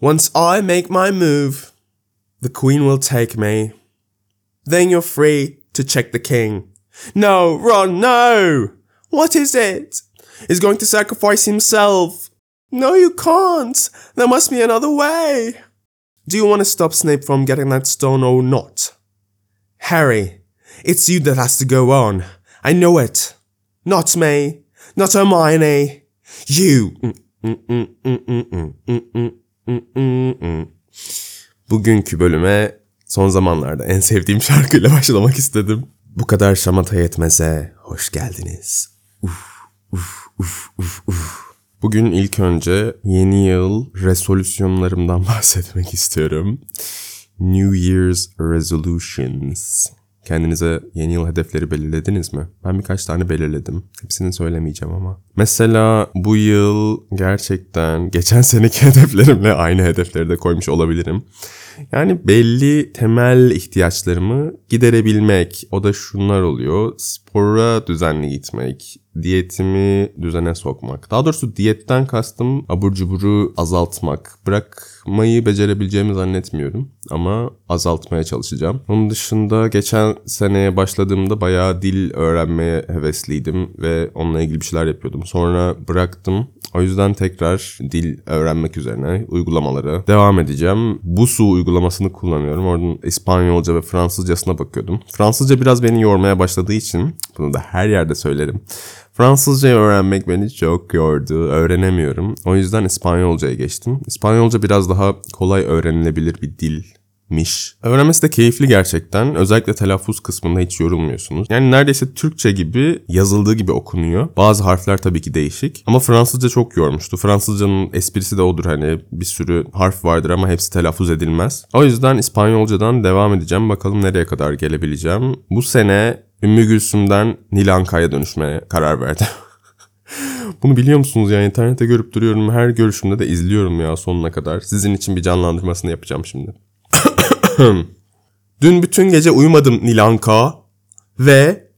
[0.00, 1.72] Once I make my move,
[2.40, 3.72] the queen will take me.
[4.64, 6.72] Then you're free to check the king.
[7.14, 8.72] No, Ron, no!
[9.10, 10.00] What is it?
[10.48, 12.30] He's going to sacrifice himself.
[12.70, 13.90] No, you can't.
[14.14, 15.54] There must be another way.
[16.26, 18.96] Do you want to stop Snape from getting that stone or not?
[19.78, 20.40] Harry,
[20.82, 22.24] it's you that has to go on.
[22.64, 23.34] I know it.
[23.84, 24.62] Not me.
[24.96, 26.04] Not Hermione.
[26.46, 26.90] You.
[27.02, 29.39] Mm, mm, mm,
[31.70, 35.86] Bugünkü bölüme son zamanlarda en sevdiğim şarkıyla başlamak istedim.
[36.06, 38.88] Bu kadar şamata yetmeze hoş geldiniz.
[39.22, 39.46] Uf,
[39.92, 41.40] uf, uf, uf, uf.
[41.82, 46.60] Bugün ilk önce yeni yıl resolusyonlarımdan bahsetmek istiyorum.
[47.40, 49.86] New Year's Resolutions.
[50.30, 52.48] Kendinize yeni yıl hedefleri belirlediniz mi?
[52.64, 53.82] Ben birkaç tane belirledim.
[54.02, 55.20] Hepsini söylemeyeceğim ama.
[55.36, 61.22] Mesela bu yıl gerçekten geçen seneki hedeflerimle aynı hedefleri de koymuş olabilirim.
[61.92, 65.64] Yani belli temel ihtiyaçlarımı giderebilmek.
[65.70, 66.92] O da şunlar oluyor.
[66.98, 71.10] Spora düzenli gitmek, diyetimi düzene sokmak.
[71.10, 74.38] Daha doğrusu diyetten kastım abur cuburu azaltmak.
[74.46, 78.82] Bırakmayı becerebileceğimi zannetmiyorum ama azaltmaya çalışacağım.
[78.88, 85.26] Onun dışında geçen seneye başladığımda bayağı dil öğrenmeye hevesliydim ve onunla ilgili bir şeyler yapıyordum.
[85.26, 86.48] Sonra bıraktım.
[86.74, 90.98] O yüzden tekrar dil öğrenmek üzerine uygulamalara devam edeceğim.
[91.02, 92.66] Bu su uygulamasını kullanıyorum.
[92.66, 95.00] Oradan İspanyolca ve Fransızcasına bakıyordum.
[95.12, 98.60] Fransızca biraz beni yormaya başladığı için bunu da her yerde söylerim.
[99.12, 101.34] Fransızcayı öğrenmek beni çok yordu.
[101.34, 102.34] Öğrenemiyorum.
[102.44, 104.00] O yüzden İspanyolcaya geçtim.
[104.06, 106.82] İspanyolca biraz daha kolay öğrenilebilir bir dil
[107.30, 107.74] miş.
[107.82, 109.34] Öğrenmesi de keyifli gerçekten.
[109.34, 111.46] Özellikle telaffuz kısmında hiç yorulmuyorsunuz.
[111.50, 114.28] Yani neredeyse Türkçe gibi yazıldığı gibi okunuyor.
[114.36, 115.82] Bazı harfler tabii ki değişik.
[115.86, 117.16] Ama Fransızca çok yormuştu.
[117.16, 121.64] Fransızcanın esprisi de odur hani bir sürü harf vardır ama hepsi telaffuz edilmez.
[121.74, 123.68] O yüzden İspanyolcadan devam edeceğim.
[123.68, 125.36] Bakalım nereye kadar gelebileceğim.
[125.50, 129.26] Bu sene Ümmü Gülsüm'den Nilanka'ya dönüşmeye karar verdim.
[130.62, 132.50] Bunu biliyor musunuz ya internette görüp duruyorum.
[132.50, 134.60] Her görüşümde de izliyorum ya sonuna kadar.
[134.60, 136.54] Sizin için bir canlandırmasını yapacağım şimdi.
[138.60, 140.54] Dün bütün gece uyumadım Nilanka
[141.18, 141.70] ve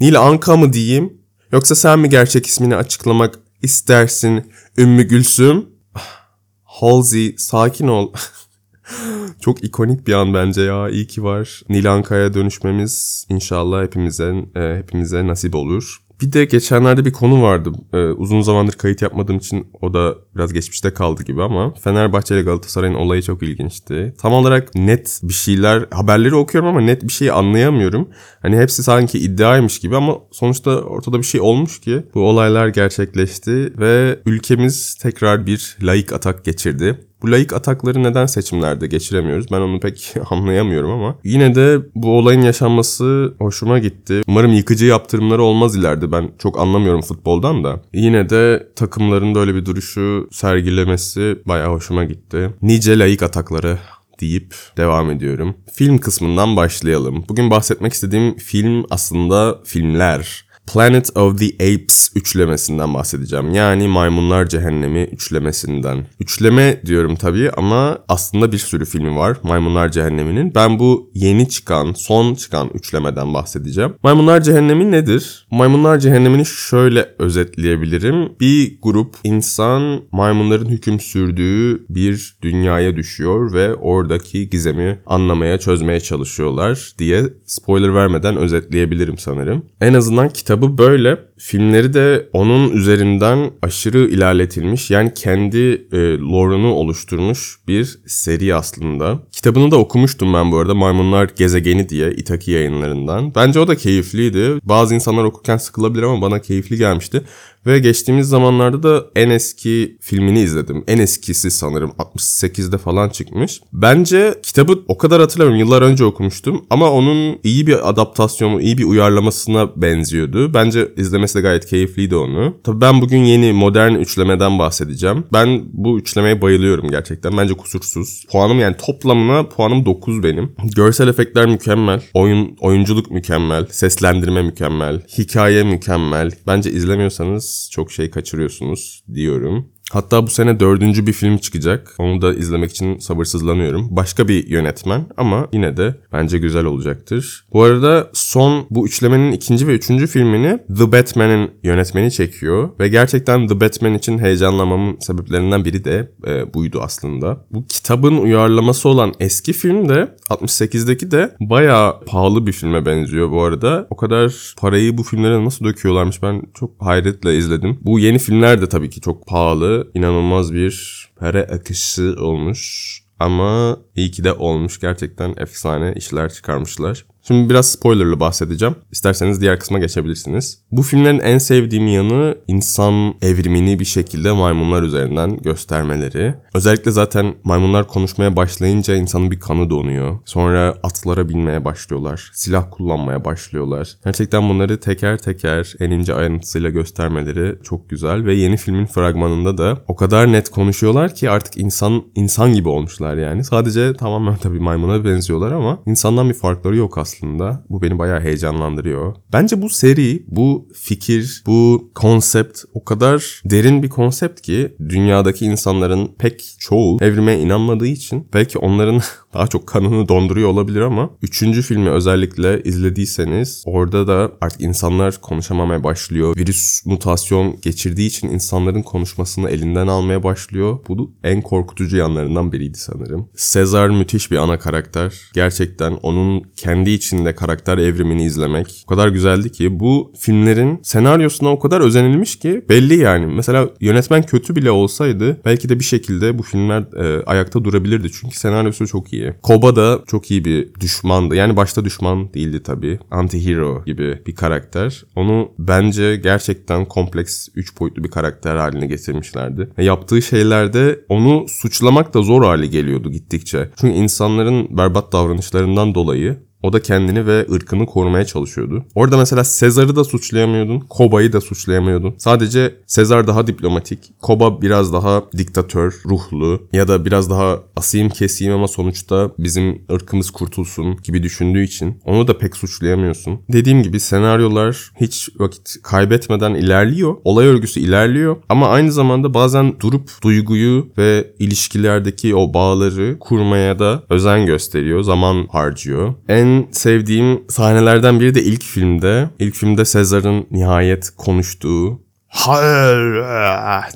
[0.00, 5.66] Nilanka mı diyeyim yoksa sen mi gerçek ismini açıklamak istersin Ümmü Gülsüm?
[6.64, 8.12] Halsey sakin ol.
[9.40, 10.88] Çok ikonik bir an bence ya.
[10.88, 11.62] İyi ki var.
[11.68, 16.01] Nilanka'ya dönüşmemiz inşallah hepimize hepimize nasip olur.
[16.22, 17.72] Bir de geçenlerde bir konu vardı.
[17.92, 22.42] Ee, uzun zamandır kayıt yapmadığım için o da biraz geçmişte kaldı gibi ama Fenerbahçe ile
[22.42, 24.14] Galatasaray'ın olayı çok ilginçti.
[24.18, 28.08] Tam olarak net bir şeyler, haberleri okuyorum ama net bir şey anlayamıyorum.
[28.42, 33.72] Hani hepsi sanki iddiaymış gibi ama sonuçta ortada bir şey olmuş ki bu olaylar gerçekleşti
[33.78, 37.06] ve ülkemiz tekrar bir laik atak geçirdi.
[37.22, 39.46] Bu layık atakları neden seçimlerde geçiremiyoruz?
[39.52, 41.18] Ben onu pek anlayamıyorum ama.
[41.24, 44.22] Yine de bu olayın yaşanması hoşuma gitti.
[44.28, 46.12] Umarım yıkıcı yaptırımları olmaz ileride.
[46.12, 47.82] Ben çok anlamıyorum futboldan da.
[47.92, 52.50] Yine de takımların böyle bir duruşu sergilemesi bayağı hoşuma gitti.
[52.62, 53.78] Nice layık atakları
[54.20, 55.54] deyip devam ediyorum.
[55.72, 57.24] Film kısmından başlayalım.
[57.28, 60.44] Bugün bahsetmek istediğim film aslında filmler.
[60.66, 63.54] Planet of the Apes üçlemesinden bahsedeceğim.
[63.54, 66.06] Yani Maymunlar Cehennemi üçlemesinden.
[66.20, 70.54] Üçleme diyorum tabii ama aslında bir sürü filmi var Maymunlar Cehennemi'nin.
[70.54, 73.94] Ben bu yeni çıkan, son çıkan üçlemeden bahsedeceğim.
[74.02, 75.46] Maymunlar Cehennemi nedir?
[75.50, 78.32] Maymunlar Cehennemi'ni şöyle özetleyebilirim.
[78.40, 86.92] Bir grup insan maymunların hüküm sürdüğü bir dünyaya düşüyor ve oradaki gizemi anlamaya, çözmeye çalışıyorlar
[86.98, 89.62] diye spoiler vermeden özetleyebilirim sanırım.
[89.80, 91.18] En azından kitap Kitabı böyle.
[91.38, 94.90] Filmleri de onun üzerinden aşırı ilerletilmiş.
[94.90, 95.58] Yani kendi
[95.92, 99.18] e, lore'unu oluşturmuş bir seri aslında.
[99.32, 100.74] Kitabını da okumuştum ben bu arada.
[100.74, 103.34] Maymunlar Gezegeni diye Itaki yayınlarından.
[103.34, 104.58] Bence o da keyifliydi.
[104.62, 107.22] Bazı insanlar okurken sıkılabilir ama bana keyifli gelmişti.
[107.66, 110.84] Ve geçtiğimiz zamanlarda da en eski filmini izledim.
[110.86, 113.60] En eskisi sanırım 68'de falan çıkmış.
[113.72, 115.66] Bence kitabı o kadar hatırlamıyorum.
[115.66, 116.64] Yıllar önce okumuştum.
[116.70, 120.41] Ama onun iyi bir adaptasyonu, iyi bir uyarlamasına benziyordu.
[120.54, 122.56] Bence izlemesi de gayet keyifliydi onu.
[122.64, 125.24] Tabii ben bugün yeni modern üçlemeden bahsedeceğim.
[125.32, 127.36] Ben bu üçlemeye bayılıyorum gerçekten.
[127.36, 128.24] Bence kusursuz.
[128.32, 130.52] Puanım yani toplamına puanım 9 benim.
[130.76, 132.02] Görsel efektler mükemmel.
[132.14, 133.66] Oyun oyunculuk mükemmel.
[133.66, 135.00] Seslendirme mükemmel.
[135.18, 136.30] Hikaye mükemmel.
[136.46, 139.68] Bence izlemiyorsanız çok şey kaçırıyorsunuz diyorum.
[139.92, 141.94] Hatta bu sene dördüncü bir film çıkacak.
[141.98, 143.88] Onu da izlemek için sabırsızlanıyorum.
[143.90, 147.44] Başka bir yönetmen ama yine de bence güzel olacaktır.
[147.52, 152.70] Bu arada son bu üçlemenin ikinci ve üçüncü filmini The Batman'in yönetmeni çekiyor.
[152.80, 157.46] Ve gerçekten The Batman için heyecanlamamın sebeplerinden biri de e, buydu aslında.
[157.50, 163.42] Bu kitabın uyarlaması olan eski film de 68'deki de bayağı pahalı bir filme benziyor bu
[163.42, 163.86] arada.
[163.90, 167.78] O kadar parayı bu filmlere nasıl döküyorlarmış ben çok hayretle izledim.
[167.82, 169.81] Bu yeni filmler de tabii ki çok pahalı.
[169.94, 172.92] İnanılmaz bir para akışı olmuş.
[173.18, 174.80] Ama iyi ki de olmuş.
[174.80, 177.06] Gerçekten efsane işler çıkarmışlar.
[177.22, 178.74] Şimdi biraz spoilerlı bahsedeceğim.
[178.92, 180.58] İsterseniz diğer kısma geçebilirsiniz.
[180.72, 186.34] Bu filmlerin en sevdiğim yanı insan evrimini bir şekilde maymunlar üzerinden göstermeleri.
[186.54, 190.18] Özellikle zaten maymunlar konuşmaya başlayınca insanın bir kanı donuyor.
[190.24, 192.30] Sonra atlara binmeye başlıyorlar.
[192.34, 193.96] Silah kullanmaya başlıyorlar.
[194.04, 199.78] Gerçekten bunları teker teker en ince ayrıntısıyla göstermeleri çok güzel ve yeni filmin fragmanında da
[199.88, 203.44] o kadar net konuşuyorlar ki artık insan insan gibi olmuşlar yani.
[203.44, 207.64] Sadece tamamen tabii maymuna benziyorlar ama insandan bir farkları yok aslında aslında.
[207.70, 209.14] Bu beni bayağı heyecanlandırıyor.
[209.32, 216.10] Bence bu seri, bu fikir, bu konsept o kadar derin bir konsept ki dünyadaki insanların
[216.18, 219.00] pek çoğu evrime inanmadığı için belki onların
[219.34, 225.84] daha çok kanını donduruyor olabilir ama üçüncü filmi özellikle izlediyseniz orada da artık insanlar konuşamamaya
[225.84, 226.36] başlıyor.
[226.36, 230.78] Virüs mutasyon geçirdiği için insanların konuşmasını elinden almaya başlıyor.
[230.88, 233.28] Bu en korkutucu yanlarından biriydi sanırım.
[233.36, 235.14] Sezar müthiş bir ana karakter.
[235.34, 241.58] Gerçekten onun kendi içinde karakter evrimini izlemek o kadar güzeldi ki bu filmlerin senaryosuna o
[241.58, 243.26] kadar özenilmiş ki belli yani.
[243.26, 248.12] Mesela yönetmen kötü bile olsaydı belki de bir şekilde bu filmler e, ayakta durabilirdi.
[248.12, 249.34] Çünkü senaryosu çok iyi.
[249.42, 251.34] Koba da çok iyi bir düşmandı.
[251.34, 252.98] Yani başta düşman değildi tabii.
[253.10, 255.04] Anti-hero gibi bir karakter.
[255.16, 259.68] Onu bence gerçekten kompleks, üç boyutlu bir karakter haline getirmişlerdi.
[259.78, 263.70] Ve yaptığı şeylerde onu suçlamak da zor hale geliyordu gittikçe.
[263.76, 268.84] Çünkü insanların berbat davranışlarından dolayı o da kendini ve ırkını korumaya çalışıyordu.
[268.94, 270.80] Orada mesela Sezar'ı da suçlayamıyordun.
[270.80, 272.14] Koba'yı da suçlayamıyordun.
[272.18, 273.98] Sadece Sezar daha diplomatik.
[274.22, 280.30] Koba biraz daha diktatör, ruhlu ya da biraz daha asayım keseyim ama sonuçta bizim ırkımız
[280.30, 283.40] kurtulsun gibi düşündüğü için onu da pek suçlayamıyorsun.
[283.52, 287.16] Dediğim gibi senaryolar hiç vakit kaybetmeden ilerliyor.
[287.24, 294.02] Olay örgüsü ilerliyor ama aynı zamanda bazen durup duyguyu ve ilişkilerdeki o bağları kurmaya da
[294.10, 296.14] özen gösteriyor, zaman harcıyor.
[296.28, 299.30] En sevdiğim sahnelerden biri de ilk filmde.
[299.38, 303.24] İlk filmde Sezar'ın nihayet konuştuğu hayır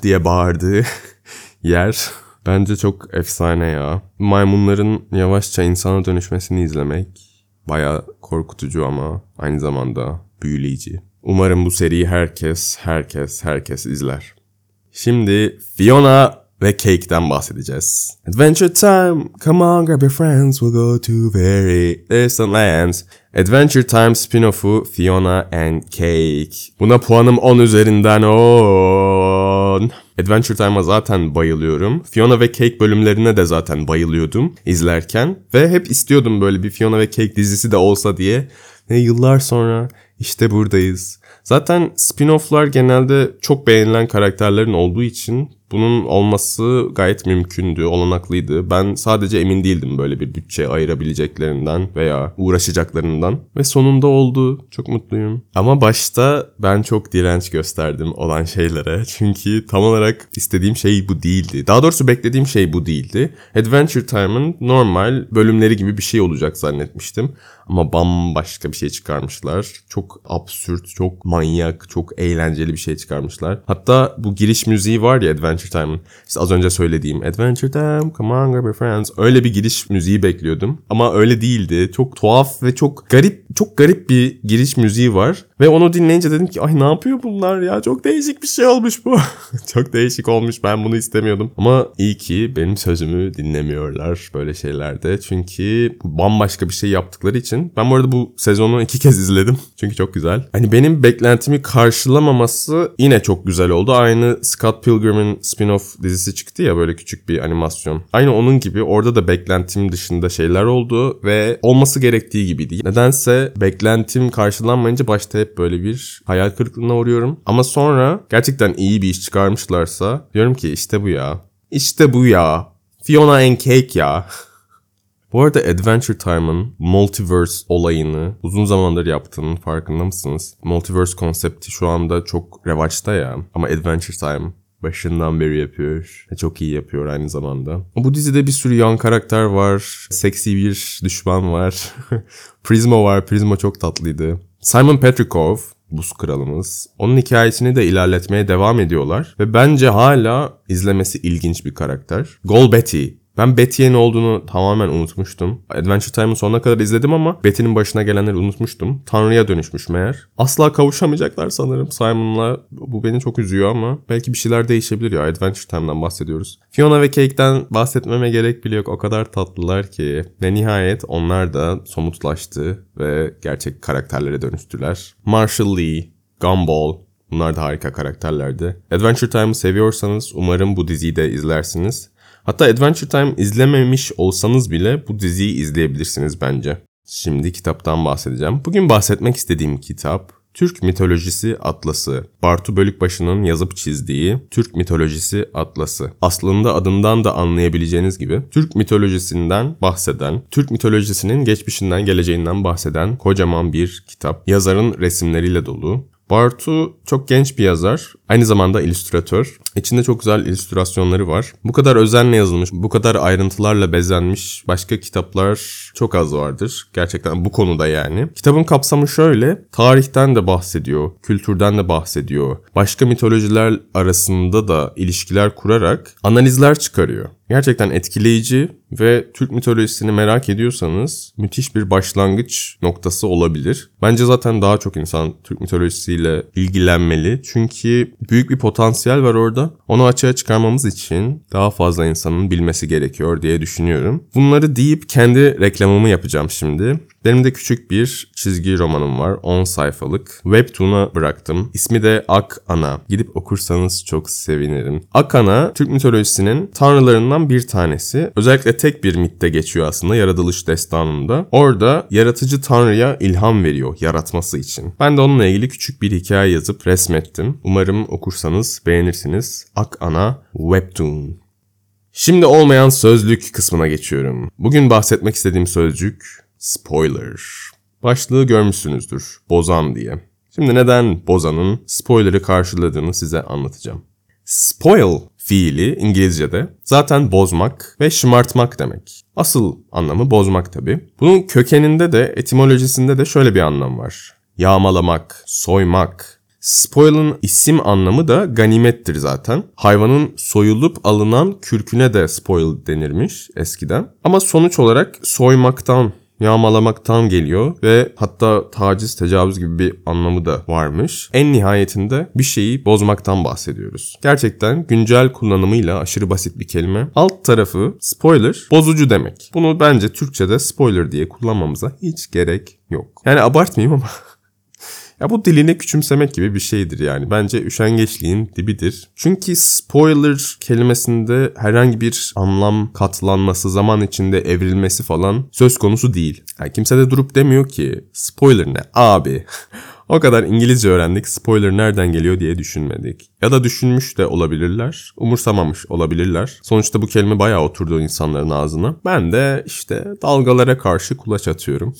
[0.03, 0.81] diye bağırdığı
[1.63, 2.09] yer.
[2.45, 4.01] Bence çok efsane ya.
[4.19, 7.07] Maymunların yavaşça insana dönüşmesini izlemek
[7.69, 11.01] baya korkutucu ama aynı zamanda büyüleyici.
[11.21, 14.35] Umarım bu seriyi herkes, herkes, herkes izler.
[14.91, 18.17] Şimdi Fiona ve Cake'den bahsedeceğiz.
[18.27, 23.03] Adventure time, come on grab your friends, we'll go to very distant lands.
[23.37, 26.57] Adventure Time spin-off'u Fiona and Cake.
[26.79, 29.91] Buna puanım 10 üzerinden 10.
[30.21, 32.03] Adventure Time'a zaten bayılıyorum.
[32.03, 35.39] Fiona ve Cake bölümlerine de zaten bayılıyordum izlerken.
[35.53, 38.47] Ve hep istiyordum böyle bir Fiona ve Cake dizisi de olsa diye.
[38.89, 39.87] Ve yıllar sonra
[40.19, 41.19] işte buradayız.
[41.43, 48.69] Zaten spin-off'lar genelde çok beğenilen karakterlerin olduğu için bunun olması gayet mümkündü, olanaklıydı.
[48.69, 53.39] Ben sadece emin değildim böyle bir bütçe ayırabileceklerinden veya uğraşacaklarından.
[53.57, 54.65] Ve sonunda oldu.
[54.71, 55.41] Çok mutluyum.
[55.55, 59.03] Ama başta ben çok direnç gösterdim olan şeylere.
[59.07, 61.67] Çünkü tam olarak istediğim şey bu değildi.
[61.67, 63.33] Daha doğrusu beklediğim şey bu değildi.
[63.55, 67.31] Adventure Time'ın normal bölümleri gibi bir şey olacak zannetmiştim.
[67.67, 69.67] Ama bambaşka bir şey çıkarmışlar.
[69.89, 73.59] Çok absürt, çok manyak, çok eğlenceli bir şey çıkarmışlar.
[73.65, 76.01] Hatta bu giriş müziği var ya Adventure Time'ın.
[76.27, 79.09] İşte az önce söylediğim Adventure Time, come on grab your friends.
[79.17, 80.81] Öyle bir giriş müziği bekliyordum.
[80.89, 81.91] Ama öyle değildi.
[81.95, 85.45] Çok tuhaf ve çok garip, çok garip bir giriş müziği var.
[85.59, 89.05] Ve onu dinleyince dedim ki ay ne yapıyor bunlar ya çok değişik bir şey olmuş
[89.05, 89.17] bu.
[89.73, 91.51] çok değişik olmuş ben bunu istemiyordum.
[91.57, 95.19] Ama iyi ki benim sözümü dinlemiyorlar böyle şeylerde.
[95.19, 97.73] Çünkü bambaşka bir şey yaptıkları için.
[97.77, 99.57] Ben bu arada bu sezonu iki kez izledim.
[99.79, 100.47] Çünkü çok güzel.
[100.51, 103.93] Hani benim beklentimi karşılamaması yine çok güzel oldu.
[103.93, 108.01] Aynı Scott Pilgrim'in spin-off dizisi çıktı ya böyle küçük bir animasyon.
[108.13, 112.79] Aynı onun gibi orada da beklentim dışında şeyler oldu ve olması gerektiği gibiydi.
[112.83, 117.39] Nedense beklentim karşılanmayınca başta böyle bir hayal kırıklığına uğruyorum.
[117.45, 121.41] Ama sonra gerçekten iyi bir iş çıkarmışlarsa diyorum ki işte bu ya.
[121.71, 122.67] İşte bu ya.
[123.03, 124.27] Fiona and Cake ya.
[125.33, 130.57] Bu arada Adventure Time'ın multiverse olayını uzun zamandır yaptığının farkında mısınız?
[130.63, 133.37] Multiverse konsepti şu anda çok revaçta ya.
[133.53, 136.25] Ama Adventure Time Başından beri yapıyor.
[136.37, 137.85] Çok iyi yapıyor aynı zamanda.
[137.95, 140.07] Bu dizide bir sürü yan karakter var.
[140.09, 141.93] Seksi bir düşman var.
[142.63, 143.25] Prismo var.
[143.25, 144.39] Prismo çok tatlıydı.
[144.61, 145.57] Simon Petrikov
[145.91, 146.87] buz kralımız.
[146.97, 149.35] Onun hikayesini de ilerletmeye devam ediyorlar.
[149.39, 152.27] Ve bence hala izlemesi ilginç bir karakter.
[152.43, 153.07] Gol Betty.
[153.37, 155.61] Ben Betty'ye ne olduğunu tamamen unutmuştum.
[155.69, 159.01] Adventure Time'ın sonuna kadar izledim ama Betty'nin başına gelenleri unutmuştum.
[159.05, 160.27] Tanrı'ya dönüşmüş meğer.
[160.37, 162.59] Asla kavuşamayacaklar sanırım Simon'la.
[162.71, 165.21] Bu beni çok üzüyor ama belki bir şeyler değişebilir ya.
[165.21, 166.59] Adventure Time'dan bahsediyoruz.
[166.71, 168.89] Fiona ve Cake'den bahsetmeme gerek bile yok.
[168.89, 170.23] O kadar tatlılar ki.
[170.41, 175.15] Ve nihayet onlar da somutlaştı ve gerçek karakterlere dönüştüler.
[175.25, 178.77] Marshall Lee, Gumball, Bunlar da harika karakterlerdi.
[178.91, 182.09] Adventure Time'ı seviyorsanız umarım bu diziyi de izlersiniz.
[182.47, 186.77] Hatta Adventure Time izlememiş olsanız bile bu diziyi izleyebilirsiniz bence.
[187.05, 188.61] Şimdi kitaptan bahsedeceğim.
[188.65, 192.27] Bugün bahsetmek istediğim kitap Türk Mitolojisi Atlası.
[192.43, 196.11] Bartu Bölükbaşı'nın yazıp çizdiği Türk Mitolojisi Atlası.
[196.21, 204.03] Aslında adından da anlayabileceğiniz gibi Türk mitolojisinden bahseden, Türk mitolojisinin geçmişinden geleceğinden bahseden kocaman bir
[204.07, 204.49] kitap.
[204.49, 206.05] Yazarın resimleriyle dolu.
[206.29, 208.13] Bartu çok genç bir yazar.
[208.29, 209.57] Aynı zamanda illüstratör.
[209.75, 211.53] İçinde çok güzel illüstrasyonları var.
[211.63, 215.59] Bu kadar özenle yazılmış, bu kadar ayrıntılarla bezenmiş başka kitaplar
[215.95, 216.87] çok az vardır.
[216.93, 218.27] Gerçekten bu konuda yani.
[218.35, 219.61] Kitabın kapsamı şöyle.
[219.71, 222.57] Tarihten de bahsediyor, kültürden de bahsediyor.
[222.75, 227.29] Başka mitolojiler arasında da ilişkiler kurarak analizler çıkarıyor.
[227.49, 228.69] Gerçekten etkileyici
[228.99, 233.89] ve Türk mitolojisini merak ediyorsanız müthiş bir başlangıç noktası olabilir.
[234.01, 237.41] Bence zaten daha çok insan Türk mitolojisiyle ilgilenmeli.
[237.43, 239.73] Çünkü büyük bir potansiyel var orada.
[239.87, 244.23] Onu açığa çıkarmamız için daha fazla insanın bilmesi gerekiyor diye düşünüyorum.
[244.35, 246.99] Bunları deyip kendi reklamımı yapacağım şimdi.
[247.27, 249.39] Benim de küçük bir çizgi romanım var.
[249.43, 250.39] 10 sayfalık.
[250.43, 251.71] Webtoon'a bıraktım.
[251.73, 253.01] İsmi de Ak Ana.
[253.09, 255.03] Gidip okursanız çok sevinirim.
[255.13, 258.31] Ak Ana, Türk mitolojisinin tanrılarından bir tanesi.
[258.35, 261.45] Özellikle tek bir mitte geçiyor aslında yaratılış destanında.
[261.51, 264.93] Orada yaratıcı tanrıya ilham veriyor yaratması için.
[264.99, 267.57] Ben de onunla ilgili küçük bir hikaye yazıp resmettim.
[267.63, 269.67] Umarım okursanız beğenirsiniz.
[269.75, 271.37] Ak Ana Webtoon.
[272.11, 274.51] Şimdi olmayan sözlük kısmına geçiyorum.
[274.59, 277.41] Bugün bahsetmek istediğim sözcük spoiler.
[278.03, 279.37] Başlığı görmüşsünüzdür.
[279.49, 280.27] Bozan diye.
[280.55, 284.05] Şimdi neden bozanın spoiler'ı karşıladığını size anlatacağım.
[284.45, 289.23] Spoil fiili İngilizce'de zaten bozmak ve şımartmak demek.
[289.35, 291.09] Asıl anlamı bozmak tabi.
[291.19, 294.33] Bunun kökeninde de etimolojisinde de şöyle bir anlam var.
[294.57, 296.41] Yağmalamak, soymak.
[296.59, 299.63] Spoil'ın isim anlamı da ganimettir zaten.
[299.75, 304.09] Hayvanın soyulup alınan kürküne de spoil denirmiş eskiden.
[304.23, 311.29] Ama sonuç olarak soymaktan yağmalamaktan geliyor ve hatta taciz, tecavüz gibi bir anlamı da varmış.
[311.33, 314.19] En nihayetinde bir şeyi bozmaktan bahsediyoruz.
[314.23, 317.07] Gerçekten güncel kullanımıyla aşırı basit bir kelime.
[317.15, 319.51] Alt tarafı spoiler, bozucu demek.
[319.53, 323.21] Bunu bence Türkçe'de spoiler diye kullanmamıza hiç gerek yok.
[323.25, 324.09] Yani abartmayayım ama
[325.21, 327.31] Ya bu dilini küçümsemek gibi bir şeydir yani.
[327.31, 329.09] Bence üşengeçliğin dibidir.
[329.15, 336.43] Çünkü spoiler kelimesinde herhangi bir anlam katlanması, zaman içinde evrilmesi falan söz konusu değil.
[336.59, 339.45] Yani kimse de durup demiyor ki spoiler ne abi?
[340.09, 343.29] o kadar İngilizce öğrendik spoiler nereden geliyor diye düşünmedik.
[343.41, 346.59] Ya da düşünmüş de olabilirler, umursamamış olabilirler.
[346.61, 348.95] Sonuçta bu kelime bayağı oturdu insanların ağzına.
[349.05, 351.95] Ben de işte dalgalara karşı kulaç atıyorum.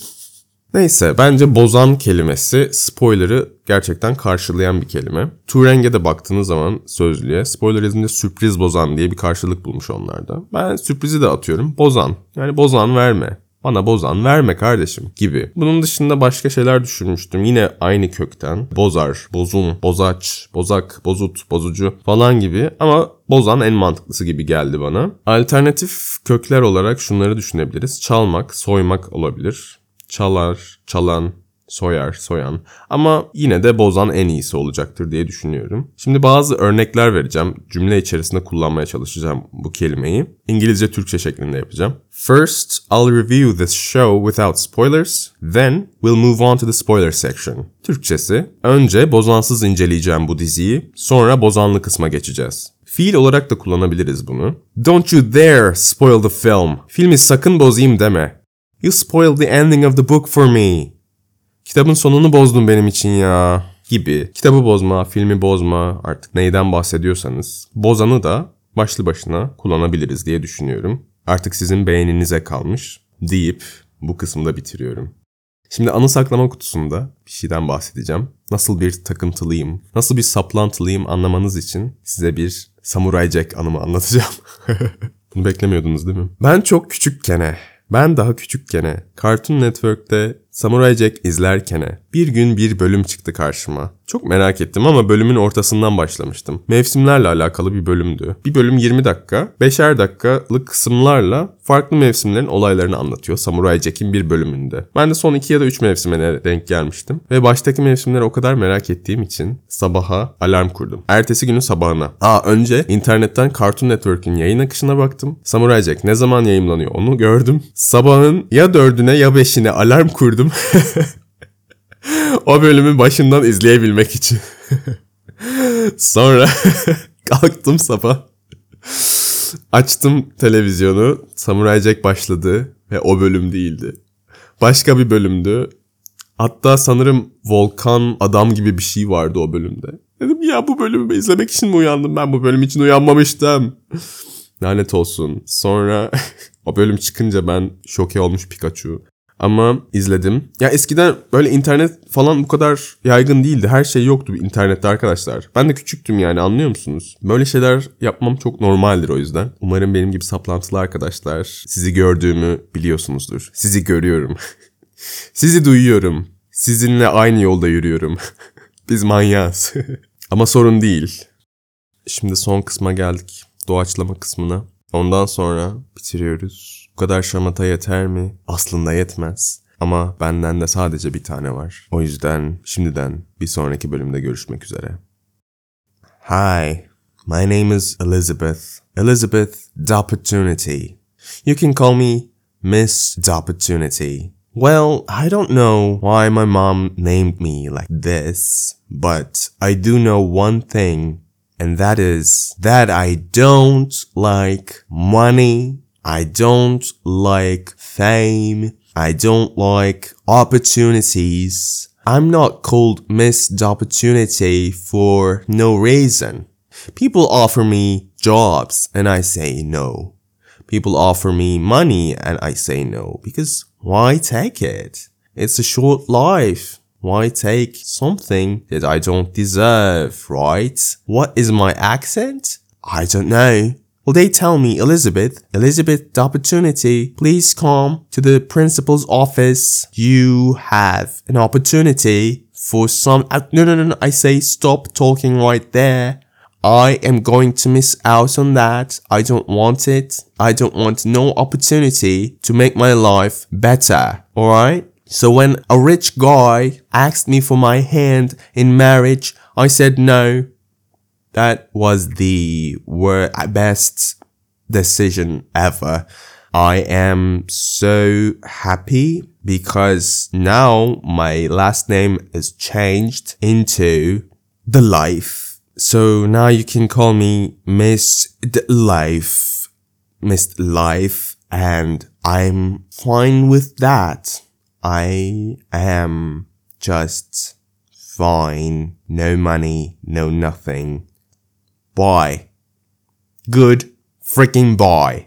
[0.77, 5.31] Neyse bence bozan kelimesi spoiler'ı gerçekten karşılayan bir kelime.
[5.47, 10.43] Turing'e de baktığınız zaman sözlüğe spoilerizmde sürpriz bozan diye bir karşılık bulmuş onlarda.
[10.53, 11.77] Ben sürprizi de atıyorum.
[11.77, 12.15] Bozan.
[12.35, 13.37] Yani bozan verme.
[13.63, 15.51] Bana bozan verme kardeşim gibi.
[15.55, 17.43] Bunun dışında başka şeyler düşünmüştüm.
[17.43, 18.67] Yine aynı kökten.
[18.75, 22.69] Bozar, bozun, bozaç, bozak, bozut, bozucu falan gibi.
[22.79, 25.11] Ama bozan en mantıklısı gibi geldi bana.
[25.25, 28.01] Alternatif kökler olarak şunları düşünebiliriz.
[28.01, 31.33] Çalmak, soymak olabilir çalar, çalan,
[31.67, 32.59] soyar, soyan
[32.89, 35.91] ama yine de bozan en iyisi olacaktır diye düşünüyorum.
[35.97, 37.55] Şimdi bazı örnekler vereceğim.
[37.69, 40.25] Cümle içerisinde kullanmaya çalışacağım bu kelimeyi.
[40.47, 41.93] İngilizce Türkçe şeklinde yapacağım.
[42.11, 45.27] First, I'll review this show without spoilers.
[45.53, 47.65] Then, we'll move on to the spoiler section.
[47.83, 52.77] Türkçesi, önce bozansız inceleyeceğim bu diziyi, sonra bozanlı kısma geçeceğiz.
[52.85, 54.55] Fiil olarak da kullanabiliriz bunu.
[54.85, 56.79] Don't you dare spoil the film.
[56.87, 58.36] Filmi sakın bozayım deme.
[58.81, 60.93] You spoiled the ending of the book for me.
[61.65, 63.65] Kitabın sonunu bozdun benim için ya.
[63.89, 64.31] Gibi.
[64.33, 67.67] Kitabı bozma, filmi bozma, artık neyden bahsediyorsanız.
[67.75, 71.05] Bozanı da başlı başına kullanabiliriz diye düşünüyorum.
[71.27, 73.63] Artık sizin beğeninize kalmış deyip
[74.01, 75.13] bu kısmı da bitiriyorum.
[75.69, 78.29] Şimdi anı saklama kutusunda bir şeyden bahsedeceğim.
[78.51, 84.33] Nasıl bir takıntılıyım, nasıl bir saplantılıyım anlamanız için size bir Samurai Jack anımı anlatacağım.
[85.35, 86.29] Bunu beklemiyordunuz değil mi?
[86.43, 87.57] Ben çok küçükkene,
[87.91, 93.91] ben daha küçükkene Cartoon Network'te Samurai Jack izlerken bir gün bir bölüm çıktı karşıma.
[94.07, 96.63] Çok merak ettim ama bölümün ortasından başlamıştım.
[96.67, 98.35] Mevsimlerle alakalı bir bölümdü.
[98.45, 104.85] Bir bölüm 20 dakika, 5'er dakikalık kısımlarla farklı mevsimlerin olaylarını anlatıyor Samurai Jack'in bir bölümünde.
[104.95, 107.21] Ben de son 2 ya da 3 mevsime denk gelmiştim.
[107.31, 111.03] Ve baştaki mevsimleri o kadar merak ettiğim için sabaha alarm kurdum.
[111.07, 112.11] Ertesi günün sabahına.
[112.21, 115.39] Aa önce internetten Cartoon Network'in yayın akışına baktım.
[115.43, 117.63] Samurai Jack ne zaman yayınlanıyor onu gördüm.
[117.73, 120.46] Sabahın ya 4'üne ya 5'ine alarm kurdum.
[122.45, 124.39] o bölümü başından izleyebilmek için.
[125.97, 126.49] Sonra
[127.25, 128.27] kalktım sabah.
[129.71, 131.25] Açtım televizyonu.
[131.35, 133.95] Samurai Jack başladı ve o bölüm değildi.
[134.61, 135.69] Başka bir bölümdü.
[136.37, 139.87] Hatta sanırım volkan adam gibi bir şey vardı o bölümde.
[140.21, 142.15] Dedim ya bu bölümü izlemek için mi uyandım?
[142.15, 143.75] Ben bu bölüm için uyanmamıştım.
[144.63, 145.43] Lanet olsun.
[145.45, 146.11] Sonra
[146.65, 149.01] o bölüm çıkınca ben şoke olmuş Pikachu.
[149.39, 150.49] Ama izledim.
[150.59, 153.67] Ya eskiden böyle internet falan bu kadar yaygın değildi.
[153.67, 155.49] Her şey yoktu internette arkadaşlar.
[155.55, 157.15] Ben de küçüktüm yani anlıyor musunuz?
[157.21, 159.51] Böyle şeyler yapmam çok normaldir o yüzden.
[159.61, 163.49] Umarım benim gibi saplantılı arkadaşlar sizi gördüğümü biliyorsunuzdur.
[163.53, 164.37] Sizi görüyorum.
[165.33, 166.27] sizi duyuyorum.
[166.51, 168.17] Sizinle aynı yolda yürüyorum.
[168.89, 169.73] Biz manyağız.
[170.31, 171.25] Ama sorun değil.
[172.07, 173.43] Şimdi son kısma geldik.
[173.67, 174.65] Doğaçlama kısmına.
[174.93, 176.86] Ondan sonra bitiriyoruz.
[176.97, 178.35] Kadar şamata yeter mi?
[178.47, 179.61] Aslında yetmez.
[179.79, 181.87] Ama benden de sadece bir tane var.
[181.91, 184.97] O yüzden şimdiden bir sonraki bölümde görüşmek üzere.
[186.29, 186.85] Hi,
[187.27, 188.61] my name is Elizabeth.
[188.97, 190.85] Elizabeth D'Opportunity.
[191.45, 192.19] You can call me
[192.63, 194.31] Miss D'Opportunity.
[194.55, 200.39] Well, I don't know why my mom named me like this, but I do know
[200.39, 201.19] one thing,
[201.59, 208.77] and that is that I don't like money I don't like fame.
[208.95, 211.89] I don't like opportunities.
[212.05, 216.47] I'm not called missed opportunity for no reason.
[216.95, 220.15] People offer me jobs and I say no.
[220.65, 225.09] People offer me money and I say no because why take it?
[225.35, 226.79] It's a short life.
[227.01, 230.79] Why take something that I don't deserve, right?
[231.05, 232.59] What is my accent?
[232.81, 233.73] I don't know.
[234.13, 239.85] They tell me, Elizabeth, Elizabeth, the opportunity, please come to the principal's office.
[239.93, 245.37] You have an opportunity for some, uh, no, no, no, no, I say stop talking
[245.37, 246.21] right there.
[246.63, 248.99] I am going to miss out on that.
[249.09, 250.19] I don't want it.
[250.39, 254.23] I don't want no opportunity to make my life better.
[254.35, 254.89] Alright?
[255.05, 260.47] So when a rich guy asked me for my hand in marriage, I said no.
[261.37, 264.23] That was the wor- best
[264.71, 266.07] decision ever.
[266.51, 274.27] I am so happy because now my last name is changed into
[274.65, 275.61] the life.
[275.77, 279.69] So now you can call me Miss the Life,
[280.19, 284.41] Miss Life, and I'm fine with that.
[284.81, 286.47] I am
[286.79, 287.57] just
[287.93, 288.97] fine.
[289.07, 291.07] No money, no nothing.
[291.97, 292.49] Bye.
[293.49, 293.91] Good
[294.23, 295.26] freaking bye.